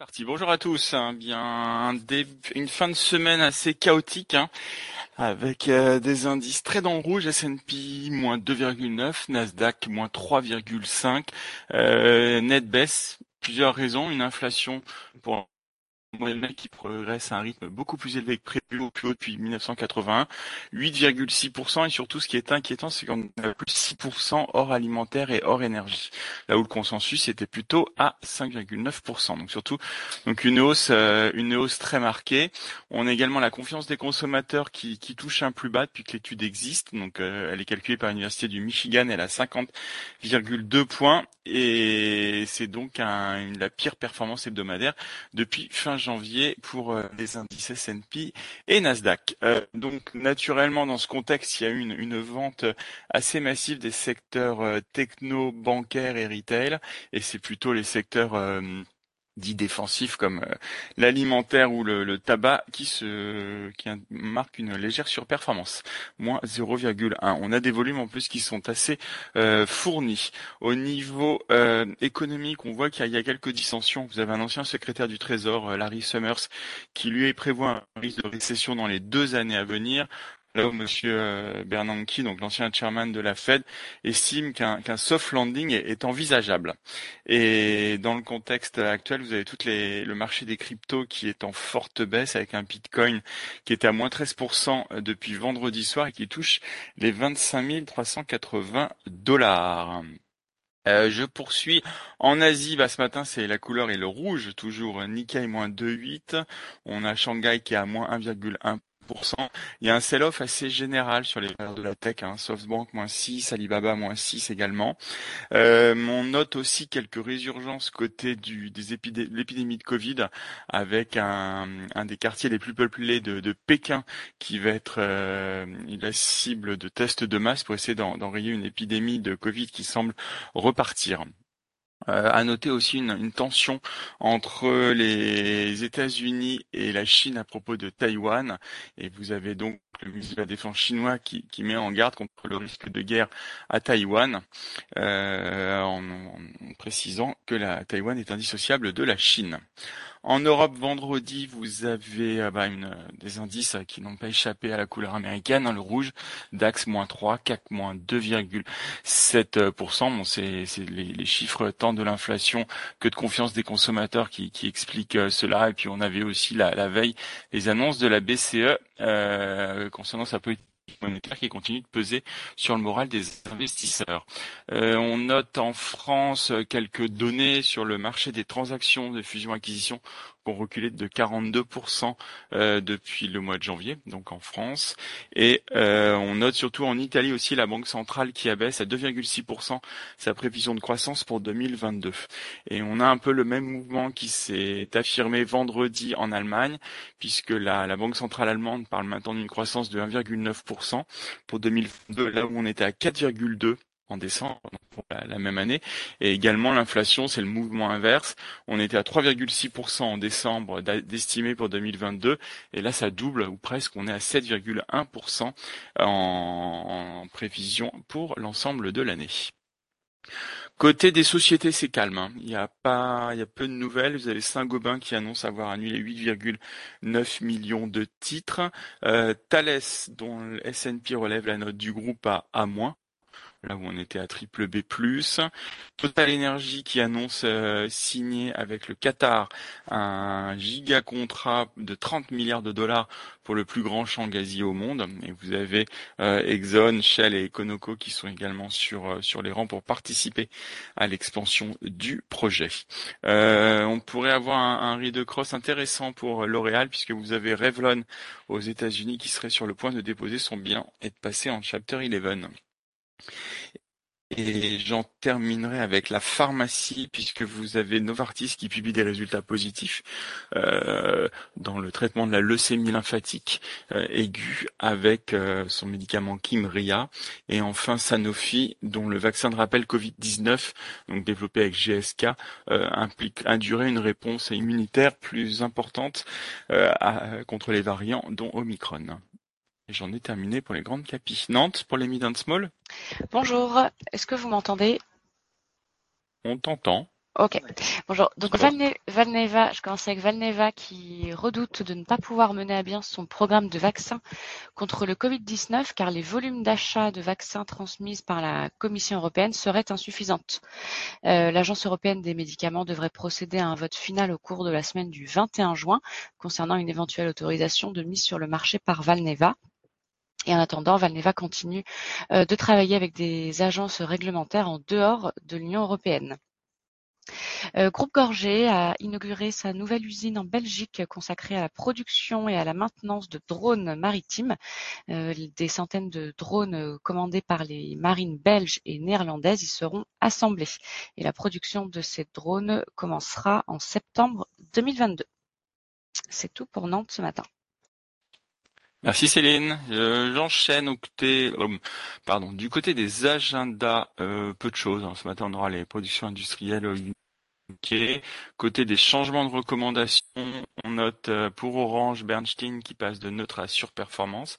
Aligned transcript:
parti. 0.00 0.24
Bonjour 0.24 0.48
à 0.48 0.56
tous. 0.56 0.94
Hein. 0.94 1.12
Bien 1.12 1.94
une 2.54 2.68
fin 2.68 2.88
de 2.88 2.94
semaine 2.94 3.42
assez 3.42 3.74
chaotique, 3.74 4.32
hein, 4.32 4.48
avec 5.18 5.68
euh, 5.68 6.00
des 6.00 6.24
indices 6.24 6.62
très 6.62 6.80
dans 6.80 6.94
le 6.94 7.00
rouge. 7.00 7.26
S&P 7.26 8.08
moins 8.08 8.38
2,9, 8.38 9.30
Nasdaq 9.30 9.88
moins 9.88 10.06
3,5, 10.06 11.24
euh, 11.74 12.40
net 12.40 12.66
baisse. 12.66 13.18
Plusieurs 13.42 13.74
raisons. 13.74 14.10
Une 14.10 14.22
inflation 14.22 14.80
pour 15.20 15.50
qui 16.56 16.68
progresse 16.68 17.30
à 17.32 17.36
un 17.36 17.40
rythme 17.40 17.68
beaucoup 17.68 17.96
plus 17.96 18.16
élevé 18.16 18.36
que 18.36 18.42
prévu 18.42 18.82
au 18.82 18.90
plus 18.90 19.08
haut 19.08 19.12
depuis 19.12 19.38
1981, 19.38 20.26
8,6% 20.72 21.86
et 21.86 21.90
surtout 21.90 22.20
ce 22.20 22.26
qui 22.26 22.36
est 22.36 22.52
inquiétant 22.52 22.90
c'est 22.90 23.06
qu'on 23.06 23.30
a 23.42 23.54
plus 23.54 23.66
de 23.66 23.70
6% 23.70 24.46
hors 24.52 24.72
alimentaire 24.72 25.30
et 25.30 25.40
hors 25.44 25.62
énergie, 25.62 26.10
là 26.48 26.58
où 26.58 26.62
le 26.62 26.68
consensus 26.68 27.28
était 27.28 27.46
plutôt 27.46 27.86
à 27.96 28.16
5,9%. 28.24 29.38
Donc 29.38 29.50
surtout 29.50 29.78
donc 30.26 30.44
une 30.44 30.58
hausse 30.58 30.88
euh, 30.90 31.30
une 31.34 31.54
hausse 31.54 31.78
très 31.78 32.00
marquée. 32.00 32.50
On 32.90 33.06
a 33.06 33.12
également 33.12 33.40
la 33.40 33.50
confiance 33.50 33.86
des 33.86 33.96
consommateurs 33.96 34.72
qui, 34.72 34.98
qui 34.98 35.14
touche 35.14 35.42
un 35.42 35.52
plus 35.52 35.70
bas 35.70 35.86
depuis 35.86 36.02
que 36.02 36.12
l'étude 36.12 36.42
existe. 36.42 36.94
Donc 36.94 37.20
euh, 37.20 37.52
elle 37.52 37.60
est 37.60 37.64
calculée 37.64 37.96
par 37.96 38.10
l'université 38.10 38.48
du 38.48 38.60
Michigan, 38.60 39.08
elle 39.08 39.20
a 39.20 39.28
50,2 39.28 40.84
points 40.86 41.24
et 41.46 42.44
c'est 42.46 42.66
donc 42.66 43.00
un, 43.00 43.52
la 43.58 43.70
pire 43.70 43.96
performance 43.96 44.46
hebdomadaire 44.46 44.94
depuis 45.34 45.68
fin 45.70 45.96
janvier 45.96 46.56
pour 46.62 46.92
euh, 46.92 47.04
les 47.18 47.36
indices 47.36 47.70
S&P 47.70 48.32
et 48.68 48.80
Nasdaq. 48.80 49.36
Euh, 49.42 49.64
donc 49.74 50.14
naturellement 50.14 50.86
dans 50.86 50.98
ce 50.98 51.06
contexte, 51.06 51.60
il 51.60 51.64
y 51.64 51.66
a 51.66 51.70
eu 51.70 51.78
une, 51.78 51.92
une 51.92 52.20
vente 52.20 52.64
assez 53.10 53.40
massive 53.40 53.78
des 53.78 53.90
secteurs 53.90 54.60
euh, 54.60 54.80
techno, 54.92 55.52
bancaires 55.52 56.16
et 56.16 56.26
retail 56.26 56.78
et 57.12 57.20
c'est 57.20 57.38
plutôt 57.38 57.72
les 57.72 57.84
secteurs 57.84 58.34
dits 59.40 59.54
défensifs 59.54 60.16
comme 60.16 60.40
euh, 60.40 60.54
l'alimentaire 60.96 61.72
ou 61.72 61.82
le, 61.82 62.18
tabac 62.18 62.64
qui 62.72 62.84
se 62.84 63.70
qui 63.72 63.88
marque 64.10 64.58
une 64.58 64.76
légère 64.76 65.08
surperformance, 65.08 65.82
moins 66.18 66.40
0,1. 66.44 67.14
On 67.40 67.52
a 67.52 67.60
des 67.60 67.70
volumes 67.70 67.98
en 67.98 68.06
plus 68.06 68.28
qui 68.28 68.40
sont 68.40 68.68
assez 68.68 68.98
euh, 69.36 69.66
fournis. 69.66 70.30
Au 70.60 70.74
niveau 70.74 71.40
euh, 71.50 71.86
économique, 72.00 72.64
on 72.64 72.72
voit 72.72 72.90
qu'il 72.90 73.06
y, 73.06 73.16
a 73.16 73.22
quelques 73.22 73.52
dissensions. 73.52 74.08
Vous 74.12 74.20
avez 74.20 74.32
un 74.32 74.40
ancien 74.40 74.64
secrétaire 74.64 75.08
du 75.08 75.18
Trésor, 75.18 75.76
Larry 75.76 76.02
Summers, 76.02 76.48
qui 76.94 77.10
lui 77.10 77.32
prévoit 77.32 77.84
un 77.96 78.00
risque 78.00 78.22
de 78.22 78.28
récession 78.28 78.76
dans 78.76 78.86
les 78.86 79.00
deux 79.00 79.34
années 79.34 79.56
à 79.56 79.64
venir. 79.64 80.06
Monsieur 80.56 81.16
euh, 81.16 81.64
Bernanke, 81.64 82.22
donc 82.22 82.40
l'ancien 82.40 82.72
chairman 82.72 83.12
de 83.12 83.20
la 83.20 83.36
Fed, 83.36 83.62
estime 84.02 84.52
qu'un 84.52 84.96
soft 84.96 85.30
landing 85.30 85.70
est, 85.70 86.04
envisageable. 86.04 86.74
Et 87.26 87.98
dans 87.98 88.14
le 88.16 88.22
contexte 88.22 88.78
actuel, 88.78 89.22
vous 89.22 89.32
avez 89.32 89.44
tout 89.44 89.56
le 89.64 90.12
marché 90.14 90.46
des 90.46 90.56
cryptos 90.56 91.06
qui 91.06 91.28
est 91.28 91.44
en 91.44 91.52
forte 91.52 92.02
baisse 92.02 92.34
avec 92.34 92.54
un 92.54 92.64
Bitcoin 92.64 93.22
qui 93.64 93.72
était 93.72 93.86
à 93.86 93.92
moins 93.92 94.08
13% 94.08 95.00
depuis 95.00 95.34
vendredi 95.34 95.84
soir 95.84 96.08
et 96.08 96.12
qui 96.12 96.26
touche 96.26 96.60
les 96.96 97.12
25 97.12 97.84
380 97.86 98.90
dollars. 99.06 100.02
Euh, 100.88 101.10
je 101.10 101.24
poursuis 101.24 101.82
en 102.18 102.40
Asie. 102.40 102.76
Bah, 102.76 102.88
ce 102.88 103.00
matin, 103.00 103.24
c'est 103.24 103.46
la 103.46 103.58
couleur 103.58 103.90
et 103.90 103.96
le 103.96 104.06
rouge 104.06 104.54
toujours. 104.56 105.06
Nikkei 105.06 105.46
moins 105.46 105.68
2,8. 105.68 106.42
On 106.86 107.04
a 107.04 107.14
Shanghai 107.14 107.60
qui 107.60 107.74
est 107.74 107.76
à 107.76 107.86
moins 107.86 108.10
1,1 108.18 108.78
il 109.80 109.86
y 109.86 109.90
a 109.90 109.94
un 109.94 110.00
sell-off 110.00 110.40
assez 110.40 110.70
général 110.70 111.24
sur 111.24 111.40
les 111.40 111.48
valeurs 111.58 111.74
de 111.74 111.82
la 111.82 111.94
tech, 111.94 112.22
hein. 112.22 112.36
SoftBank 112.36 112.92
moins 112.94 113.08
6, 113.08 113.52
Alibaba 113.52 113.94
moins 113.94 114.14
6 114.14 114.50
également. 114.50 114.96
Euh, 115.52 115.94
on 116.08 116.24
note 116.24 116.56
aussi 116.56 116.88
quelques 116.88 117.24
résurgences 117.24 117.90
côté 117.90 118.36
du, 118.36 118.70
des 118.70 118.82
l'épidémie 119.30 119.78
de 119.78 119.82
Covid 119.82 120.28
avec 120.68 121.16
un, 121.16 121.68
un, 121.94 122.04
des 122.04 122.16
quartiers 122.16 122.50
les 122.50 122.58
plus 122.58 122.74
peuplés 122.74 123.20
de, 123.20 123.40
de 123.40 123.52
Pékin 123.52 124.04
qui 124.38 124.58
va 124.58 124.70
être 124.70 124.96
euh, 124.98 125.66
la 126.00 126.12
cible 126.12 126.76
de 126.76 126.88
tests 126.88 127.24
de 127.24 127.38
masse 127.38 127.64
pour 127.64 127.74
essayer 127.74 127.94
d'enrayer 127.94 128.50
une 128.50 128.64
épidémie 128.64 129.18
de 129.18 129.34
Covid 129.34 129.66
qui 129.66 129.84
semble 129.84 130.14
repartir. 130.54 131.24
Euh, 132.08 132.30
à 132.32 132.44
noter 132.44 132.70
aussi 132.70 132.98
une, 132.98 133.30
tension 133.32 133.80
entre 134.20 134.92
les 134.92 135.84
États-Unis 135.84 136.64
et 136.72 136.92
la 136.92 137.04
Chine 137.04 137.36
à 137.36 137.44
propos 137.44 137.76
de 137.76 137.90
Taïwan. 137.90 138.58
Et 138.96 139.10
vous 139.10 139.32
avez 139.32 139.54
donc 139.54 139.80
le 140.06 140.12
ministre 140.12 140.36
de 140.36 140.40
la 140.40 140.46
Défense 140.46 140.76
chinois 140.76 141.18
qui, 141.18 141.44
met 141.62 141.76
en 141.76 141.92
garde 141.92 142.14
contre 142.14 142.48
le 142.48 142.56
risque 142.56 142.88
de 142.88 143.02
guerre 143.02 143.28
à 143.68 143.80
Taïwan, 143.80 144.42
euh, 144.96 145.82
en, 145.82 146.02
précisant 146.78 147.36
que 147.46 147.54
la 147.54 147.84
Taïwan 147.84 148.18
est 148.18 148.30
indissociable 148.30 148.92
de 148.92 149.04
la 149.04 149.16
Chine. 149.16 149.60
En 150.22 150.38
Europe, 150.38 150.76
vendredi, 150.76 151.46
vous 151.46 151.86
avez 151.86 152.42
euh, 152.42 152.50
bah, 152.50 152.66
une, 152.66 152.94
des 153.18 153.38
indices 153.38 153.78
qui 153.88 154.02
n'ont 154.02 154.16
pas 154.16 154.28
échappé 154.28 154.70
à 154.70 154.76
la 154.76 154.84
couleur 154.84 155.14
américaine. 155.14 155.66
Hein, 155.66 155.72
le 155.72 155.80
rouge, 155.80 156.10
DAX 156.52 156.86
moins 156.86 157.06
3, 157.06 157.38
CAC 157.38 157.62
moins 157.70 157.94
2,7%. 157.94 160.16
Bon, 160.16 160.24
c'est 160.24 160.66
les, 160.76 161.04
les, 161.04 161.24
chiffres 161.24 161.70
tant 161.70 161.94
de 161.94 162.02
l'inflation 162.02 162.66
que 162.98 163.08
de 163.08 163.14
confiance 163.14 163.54
des 163.54 163.62
consommateurs 163.62 164.28
qui, 164.28 164.50
qui 164.50 164.68
expliquent 164.68 165.16
euh, 165.16 165.30
cela. 165.30 165.70
Et 165.70 165.72
puis 165.72 165.88
on 165.88 166.02
avait 166.02 166.22
aussi 166.22 166.54
la, 166.54 166.74
la 166.74 166.88
veille 166.88 167.14
les 167.52 167.70
annonces 167.70 167.98
de 167.98 168.06
la 168.06 168.20
BCE 168.20 168.76
euh, 169.00 169.88
concernant 169.90 170.24
sa 170.24 170.40
politique 170.40 170.66
monétaire 171.02 171.38
qui 171.38 171.48
continue 171.48 171.80
de 171.80 171.86
peser 171.86 172.24
sur 172.56 172.76
le 172.76 172.82
moral 172.82 173.08
des 173.08 173.22
investisseurs. 173.50 174.26
Euh, 174.72 174.96
on 174.96 175.18
note 175.18 175.58
en 175.58 175.72
France 175.72 176.52
quelques 176.68 177.06
données 177.06 177.62
sur 177.62 177.84
le 177.84 177.98
marché 177.98 178.32
des 178.32 178.44
transactions 178.44 179.10
de 179.10 179.22
fusion-acquisition 179.22 180.00
ont 180.46 180.54
reculé 180.54 180.90
de 180.90 181.06
42% 181.06 182.14
euh, 182.52 182.80
depuis 182.80 183.28
le 183.28 183.40
mois 183.40 183.58
de 183.58 183.62
janvier, 183.62 183.98
donc 184.06 184.32
en 184.32 184.40
France. 184.40 184.96
Et 185.34 185.62
euh, 185.74 186.14
on 186.14 186.36
note 186.36 186.54
surtout 186.54 186.84
en 186.84 186.98
Italie 186.98 187.32
aussi 187.32 187.54
la 187.54 187.66
Banque 187.66 187.86
centrale 187.86 188.32
qui 188.32 188.48
abaisse 188.48 188.80
à 188.80 188.84
2,6% 188.84 189.80
sa 190.16 190.34
prévision 190.34 190.74
de 190.74 190.80
croissance 190.80 191.24
pour 191.24 191.40
2022. 191.40 192.12
Et 192.70 192.82
on 192.82 193.00
a 193.00 193.06
un 193.06 193.18
peu 193.18 193.32
le 193.32 193.44
même 193.44 193.64
mouvement 193.64 194.10
qui 194.10 194.28
s'est 194.28 194.88
affirmé 194.94 195.44
vendredi 195.44 196.14
en 196.16 196.32
Allemagne, 196.32 196.78
puisque 197.18 197.50
la, 197.50 197.86
la 197.86 197.96
Banque 197.96 198.16
centrale 198.16 198.48
allemande 198.48 198.88
parle 198.88 199.06
maintenant 199.06 199.34
d'une 199.34 199.48
croissance 199.48 199.90
de 199.90 200.00
1,9% 200.00 201.04
pour 201.46 201.60
2022, 201.60 202.30
là 202.30 202.46
où 202.46 202.52
on 202.54 202.66
était 202.66 202.84
à 202.84 202.90
4,2% 202.90 203.76
en 204.10 204.18
décembre 204.18 204.60
pour 204.90 205.04
la, 205.10 205.38
même 205.38 205.58
année. 205.58 205.80
Et 206.20 206.32
également 206.32 206.72
l'inflation, 206.72 207.28
c'est 207.28 207.40
le 207.40 207.46
mouvement 207.46 207.90
inverse. 207.90 208.36
On 208.66 208.80
était 208.80 208.96
à 208.96 209.02
3,6% 209.02 210.02
en 210.02 210.18
décembre 210.18 210.80
d'estimé 210.80 211.54
pour 211.54 211.68
2022 211.68 212.38
et 212.72 212.82
là 212.82 212.92
ça 212.92 213.10
double 213.10 213.42
ou 213.42 213.56
presque, 213.56 213.96
on 213.96 214.06
est 214.06 214.12
à 214.12 214.18
7,1% 214.18 215.52
en, 215.98 216.04
en 216.04 217.26
prévision 217.28 217.92
pour 218.08 218.38
l'ensemble 218.38 218.92
de 218.92 219.02
l'année. 219.02 219.28
Côté 220.80 221.12
des 221.12 221.24
sociétés, 221.24 221.72
c'est 221.72 221.90
calme. 221.90 222.16
Hein. 222.16 222.32
Il 222.38 222.48
y 222.48 222.54
a 222.54 222.66
pas, 222.66 223.30
il 223.34 223.38
y 223.38 223.42
a 223.42 223.46
peu 223.46 223.68
de 223.68 223.72
nouvelles. 223.72 224.16
Vous 224.16 224.28
avez 224.28 224.40
Saint-Gobain 224.40 224.98
qui 224.98 225.14
annonce 225.14 225.44
avoir 225.44 225.68
annulé 225.68 225.98
8,9 225.98 227.44
millions 227.44 227.86
de 227.86 228.06
titres. 228.18 228.70
Euh, 229.04 229.34
Thales, 229.50 229.82
dont 230.08 230.40
le 230.40 230.66
S&P 230.66 231.14
relève 231.14 231.46
la 231.46 231.58
note 231.58 231.76
du 231.76 231.92
groupe 231.92 232.26
à 232.26 232.48
A-, 232.54 232.66
là 233.64 233.76
où 233.76 233.80
on 233.84 233.96
était 233.98 234.18
à 234.18 234.26
triple 234.26 234.66
B+. 234.66 234.82
Total 235.96 236.30
Energy 236.30 236.82
qui 236.82 237.00
annonce 237.00 237.42
euh, 237.44 237.86
signer 237.88 238.54
avec 238.54 238.88
le 238.88 238.94
Qatar 238.94 239.48
un 239.88 240.56
giga 240.58 241.02
contrat 241.02 241.68
de 241.76 241.94
30 241.94 242.30
milliards 242.30 242.62
de 242.62 242.72
dollars 242.72 243.08
pour 243.44 243.54
le 243.54 243.64
plus 243.64 243.82
grand 243.82 244.06
champ 244.06 244.26
gazier 244.28 244.62
au 244.62 244.72
monde. 244.72 245.06
Et 245.26 245.32
vous 245.32 245.52
avez 245.52 245.86
euh, 246.20 246.42
Exxon, 246.46 247.00
Shell 247.02 247.34
et 247.34 247.46
Econoco 247.46 247.96
qui 247.96 248.10
sont 248.10 248.28
également 248.28 248.70
sur 248.70 249.10
euh, 249.10 249.22
sur 249.22 249.42
les 249.42 249.52
rangs 249.52 249.66
pour 249.66 249.82
participer 249.82 250.48
à 250.96 251.06
l'expansion 251.06 251.76
du 251.82 252.22
projet. 252.28 252.70
on 253.24 254.00
pourrait 254.00 254.30
avoir 254.30 254.58
un, 254.58 254.92
un 254.92 254.96
read 254.96 255.24
cross 255.24 255.52
intéressant 255.54 256.12
pour 256.12 256.46
L'Oréal 256.46 256.88
puisque 256.88 257.10
vous 257.12 257.32
avez 257.32 257.54
Revlon 257.54 258.04
aux 258.48 258.60
États-Unis 258.60 259.18
qui 259.18 259.28
serait 259.28 259.50
sur 259.50 259.66
le 259.66 259.74
point 259.74 259.92
de 259.92 260.00
déposer 260.00 260.38
son 260.38 260.56
bilan 260.56 260.90
et 261.02 261.10
de 261.10 261.14
passer 261.20 261.50
en 261.50 261.62
chapter 261.62 261.96
11. 261.96 262.48
Et 264.36 264.78
j'en 264.78 265.02
terminerai 265.20 265.80
avec 265.80 266.08
la 266.08 266.20
pharmacie, 266.20 267.08
puisque 267.12 267.42
vous 267.42 267.76
avez 267.76 267.98
Novartis 267.98 268.54
qui 268.56 268.68
publie 268.68 268.92
des 268.92 269.02
résultats 269.02 269.42
positifs 269.42 270.04
euh, 270.54 271.28
dans 271.56 271.80
le 271.80 271.90
traitement 271.90 272.28
de 272.28 272.32
la 272.32 272.40
leucémie 272.40 272.92
lymphatique 272.92 273.60
euh, 273.90 274.06
aiguë 274.08 274.68
avec 274.78 275.34
euh, 275.34 275.64
son 275.66 275.86
médicament 275.86 276.38
Kimria. 276.38 277.10
Et 277.48 277.60
enfin 277.60 277.98
Sanofi, 277.98 278.76
dont 278.82 279.08
le 279.08 279.18
vaccin 279.18 279.50
de 279.50 279.56
rappel 279.56 279.82
Covid-19, 279.82 280.74
donc 281.08 281.24
développé 281.24 281.62
avec 281.62 281.74
GSK, 281.74 282.26
implique 282.68 283.42
induirait 283.46 283.88
une 283.88 283.98
réponse 283.98 284.50
immunitaire 284.50 285.16
plus 285.16 285.62
importante 285.62 286.24
contre 287.46 287.72
les 287.72 287.82
variants, 287.82 288.24
dont 288.30 288.50
Omicron. 288.54 289.18
J'en 289.92 290.12
ai 290.12 290.20
terminé 290.20 290.60
pour 290.60 290.74
les 290.74 290.82
grandes 290.82 291.04
capis. 291.04 291.46
Nantes 291.48 291.84
pour 291.84 291.98
les 291.98 292.06
mid 292.06 292.22
and 292.22 292.34
small 292.34 292.70
Bonjour, 293.32 293.80
est-ce 294.12 294.26
que 294.26 294.36
vous 294.36 294.48
m'entendez? 294.48 295.00
On 296.44 296.58
t'entend. 296.58 297.08
Ok, 297.38 297.62
bonjour. 298.08 298.30
Donc 298.36 298.56
Valneva, 298.56 299.72
je 299.72 299.80
commence 299.80 300.06
avec 300.08 300.20
Valneva 300.20 300.72
qui 300.72 301.32
redoute 301.32 301.82
de 301.82 301.94
ne 301.94 302.04
pas 302.04 302.18
pouvoir 302.18 302.54
mener 302.54 302.74
à 302.74 302.82
bien 302.82 303.02
son 303.02 303.24
programme 303.24 303.68
de 303.68 303.78
vaccins 303.78 304.20
contre 304.74 305.06
le 305.06 305.14
Covid-19 305.14 305.92
car 305.94 306.10
les 306.10 306.22
volumes 306.22 306.62
d'achat 306.62 307.10
de 307.10 307.20
vaccins 307.20 307.64
transmis 307.64 308.20
par 308.24 308.40
la 308.40 308.68
Commission 308.78 309.16
européenne 309.18 309.52
seraient 309.52 309.90
insuffisantes. 309.90 310.60
Euh, 311.24 311.50
L'Agence 311.50 311.86
européenne 311.86 312.20
des 312.20 312.34
médicaments 312.34 312.84
devrait 312.84 313.10
procéder 313.10 313.58
à 313.58 313.68
un 313.68 313.74
vote 313.76 313.94
final 313.94 314.32
au 314.32 314.38
cours 314.38 314.64
de 314.64 314.70
la 314.70 314.82
semaine 314.82 315.10
du 315.10 315.26
21 315.26 315.74
juin 315.74 316.00
concernant 316.38 316.76
une 316.76 316.88
éventuelle 316.88 317.28
autorisation 317.28 317.92
de 317.92 318.02
mise 318.02 318.22
sur 318.22 318.38
le 318.38 318.48
marché 318.48 318.78
par 318.78 319.02
Valneva. 319.02 319.54
Et 320.46 320.54
en 320.54 320.58
attendant, 320.58 320.96
Valneva 320.96 321.32
continue 321.32 321.84
euh, 322.32 322.44
de 322.44 322.54
travailler 322.54 322.96
avec 322.96 323.14
des 323.14 323.62
agences 323.62 324.00
réglementaires 324.00 324.68
en 324.68 324.80
dehors 324.88 325.32
de 325.42 325.56
l'Union 325.56 325.82
européenne. 325.82 326.38
Euh, 327.76 327.90
Groupe 327.90 328.12
Gorgé 328.14 328.68
a 328.68 328.94
inauguré 328.98 329.50
sa 329.50 329.72
nouvelle 329.72 330.04
usine 330.04 330.38
en 330.38 330.44
Belgique 330.44 331.02
consacrée 331.06 331.56
à 331.56 331.60
la 331.60 331.68
production 331.68 332.48
et 332.48 332.56
à 332.56 332.64
la 332.64 332.74
maintenance 332.74 333.28
de 333.28 333.40
drones 333.48 333.94
maritimes. 333.94 334.56
Euh, 335.10 335.34
des 335.56 335.68
centaines 335.68 336.10
de 336.10 336.34
drones 336.36 336.74
euh, 336.74 336.98
commandés 337.02 337.42
par 337.42 337.64
les 337.64 337.96
marines 337.96 338.38
belges 338.38 338.80
et 338.84 338.98
néerlandaises 338.98 339.62
y 339.62 339.66
seront 339.66 340.04
assemblés. 340.20 340.68
Et 341.16 341.22
la 341.24 341.32
production 341.32 341.86
de 341.86 342.00
ces 342.00 342.26
drones 342.34 342.84
commencera 342.94 343.64
en 343.66 343.78
septembre 343.78 344.48
2022. 344.74 345.24
C'est 346.28 346.52
tout 346.52 346.66
pour 346.66 346.88
Nantes 346.88 347.12
ce 347.12 347.22
matin. 347.22 347.44
Merci 349.02 349.28
Céline. 349.28 349.78
J'enchaîne 349.88 350.88
au 350.88 350.96
côté, 350.96 351.52
pardon, 352.26 352.52
du 352.52 352.68
côté 352.68 352.94
des 352.94 353.26
agendas, 353.26 354.08
peu 354.16 354.70
de 354.70 354.76
choses. 354.76 355.06
Ce 355.16 355.26
matin, 355.26 355.46
on 355.48 355.54
aura 355.54 355.70
les 355.70 355.84
productions 355.84 356.26
industrielles. 356.26 356.86
Côté 358.56 358.84
des 358.84 358.96
changements 358.96 359.44
de 359.44 359.50
recommandations, 359.54 360.22
on 360.84 360.90
note 360.90 361.28
euh, 361.28 361.50
pour 361.50 361.76
Orange 361.76 362.24
Bernstein 362.24 362.80
qui 362.82 362.94
passe 362.94 363.18
de 363.18 363.30
neutre 363.30 363.58
à 363.60 363.68
surperformance 363.68 364.58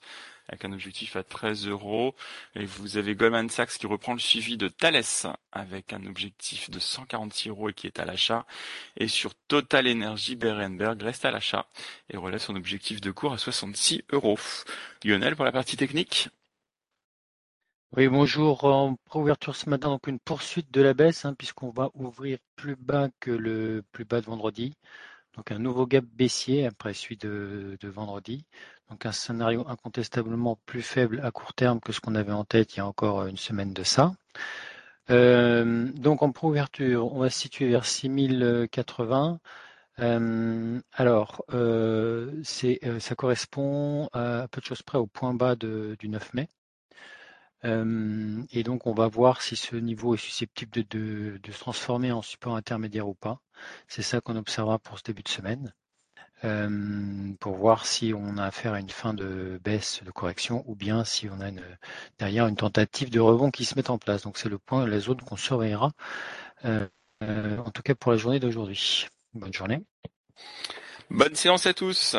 avec 0.52 0.66
un 0.66 0.74
objectif 0.74 1.16
à 1.16 1.24
13 1.24 1.68
euros. 1.68 2.14
Et 2.56 2.66
vous 2.66 2.98
avez 2.98 3.16
Goldman 3.16 3.50
Sachs 3.50 3.78
qui 3.78 3.88
reprend 3.88 4.14
le 4.14 4.20
suivi 4.20 4.58
de 4.58 4.68
Thales 4.68 5.04
avec 5.52 5.94
un 5.94 6.06
objectif 6.06 6.70
de 6.70 6.80
146 6.80 7.50
euros 7.50 7.70
et 7.70 7.74
qui 7.74 7.88
est 7.88 8.00
à 8.00 8.06
l'achat. 8.06 8.46
Et 8.98 9.08
sur 9.08 9.34
Total 9.48 9.88
Energy, 9.88 10.36
Berenberg 10.36 11.02
reste 11.02 11.26
à 11.26 11.32
l'achat 11.32 11.68
et 12.10 12.18
relève 12.18 12.40
son 12.40 12.56
objectif 12.56 13.02
de 13.02 13.12
cours 13.12 13.34
à 13.34 13.38
66 13.38 14.04
euros. 14.12 14.38
Lionel 15.04 15.36
pour 15.36 15.46
la 15.46 15.52
partie 15.52 15.78
technique. 15.78 16.30
Oui, 17.98 18.08
bonjour. 18.08 18.64
En 18.64 18.96
préouverture 19.06 19.56
ce 19.56 19.70
matin, 19.70 19.90
donc 19.90 20.08
une 20.08 20.20
poursuite 20.20 20.72
de 20.72 20.82
la 20.82 20.94
baisse, 20.94 21.26
hein, 21.26 21.34
puisqu'on 21.34 21.72
va 21.72 21.90
ouvrir 21.94 22.38
plus 22.56 22.78
bas 22.78 23.10
que 23.20 23.32
le 23.32 23.84
plus 23.92 24.06
bas 24.06 24.22
de 24.22 24.26
vendredi. 24.28 24.74
Donc 25.36 25.52
un 25.52 25.60
nouveau 25.60 25.86
gap 25.88 26.04
baissier 26.06 26.66
après 26.66 26.94
celui 26.94 27.18
de, 27.18 27.78
vendredi. 27.84 28.46
Donc 28.92 29.06
un 29.06 29.12
scénario 29.14 29.66
incontestablement 29.68 30.60
plus 30.66 30.82
faible 30.82 31.22
à 31.24 31.32
court 31.32 31.54
terme 31.54 31.80
que 31.80 31.94
ce 31.94 32.02
qu'on 32.02 32.14
avait 32.16 32.34
en 32.34 32.44
tête 32.44 32.76
il 32.76 32.78
y 32.78 32.82
a 32.82 32.86
encore 32.86 33.26
une 33.26 33.38
semaine 33.38 33.74
de 33.74 33.84
ça. 33.84 34.14
Euh, 35.10 35.92
donc 35.94 36.22
en 36.22 36.32
préouverture, 36.32 37.14
on 37.14 37.20
va 37.20 37.30
se 37.30 37.40
situer 37.40 37.70
vers 37.70 37.86
6080. 37.86 39.40
Euh, 40.00 40.82
alors, 40.94 41.44
euh, 41.54 42.42
ça 42.44 43.16
correspond 43.16 44.10
à, 44.14 44.48
peu 44.52 44.62
de 44.62 44.66
choses 44.66 44.82
près 44.84 44.98
au 44.98 45.08
point 45.08 45.34
bas 45.34 45.56
du 45.56 45.98
9 46.10 46.34
mai. 46.34 46.50
Euh, 47.64 48.44
et 48.52 48.64
donc, 48.64 48.88
on 48.88 48.94
va 48.94 49.08
voir 49.08 49.42
si 49.42 49.56
ce 49.56 49.76
niveau 49.76 50.16
est 50.16 50.18
susceptible 50.18 50.72
de, 50.90 51.40
se 51.46 51.60
transformer 51.60 52.12
en 52.12 52.22
support 52.22 52.56
intermédiaire 52.56 53.08
ou 53.08 53.14
pas. 53.14 53.40
C'est 53.88 54.02
ça 54.02 54.22
qu'on 54.22 54.36
observera 54.36 54.80
pour 54.80 54.98
ce 54.98 55.04
début 55.04 55.24
de 55.24 55.30
semaine, 55.30 55.74
euh, 56.44 57.34
pour 57.40 57.56
voir 57.56 57.86
si 57.86 58.14
on 58.16 58.38
a 58.38 58.46
affaire 58.46 58.74
à 58.74 58.80
une 58.80 58.90
fin 58.90 59.14
de 59.14 59.60
baisse 59.64 60.04
de 60.04 60.12
correction 60.12 60.64
ou 60.68 60.76
bien 60.76 61.04
si 61.06 61.30
on 61.30 61.40
a 61.40 61.50
une, 61.50 61.64
derrière 62.20 62.48
une 62.48 62.56
tentative 62.56 63.10
de 63.10 63.20
rebond 63.20 63.52
qui 63.52 63.66
se 63.66 63.76
met 63.76 63.90
en 63.90 63.98
place. 63.98 64.24
Donc, 64.24 64.38
c'est 64.38 64.50
le 64.50 64.58
point, 64.58 64.86
la 64.88 65.00
zone 65.00 65.22
qu'on 65.22 65.38
surveillera, 65.38 65.92
euh, 66.66 66.88
en 67.22 67.72
tout 67.72 67.82
cas 67.82 67.96
pour 67.96 68.12
la 68.12 68.18
journée 68.18 68.40
d'aujourd'hui. 68.40 69.08
Bonne 69.34 69.54
journée. 69.54 69.82
Bonne 71.10 71.36
séance 71.36 71.66
à 71.66 71.74
tous. 71.74 72.16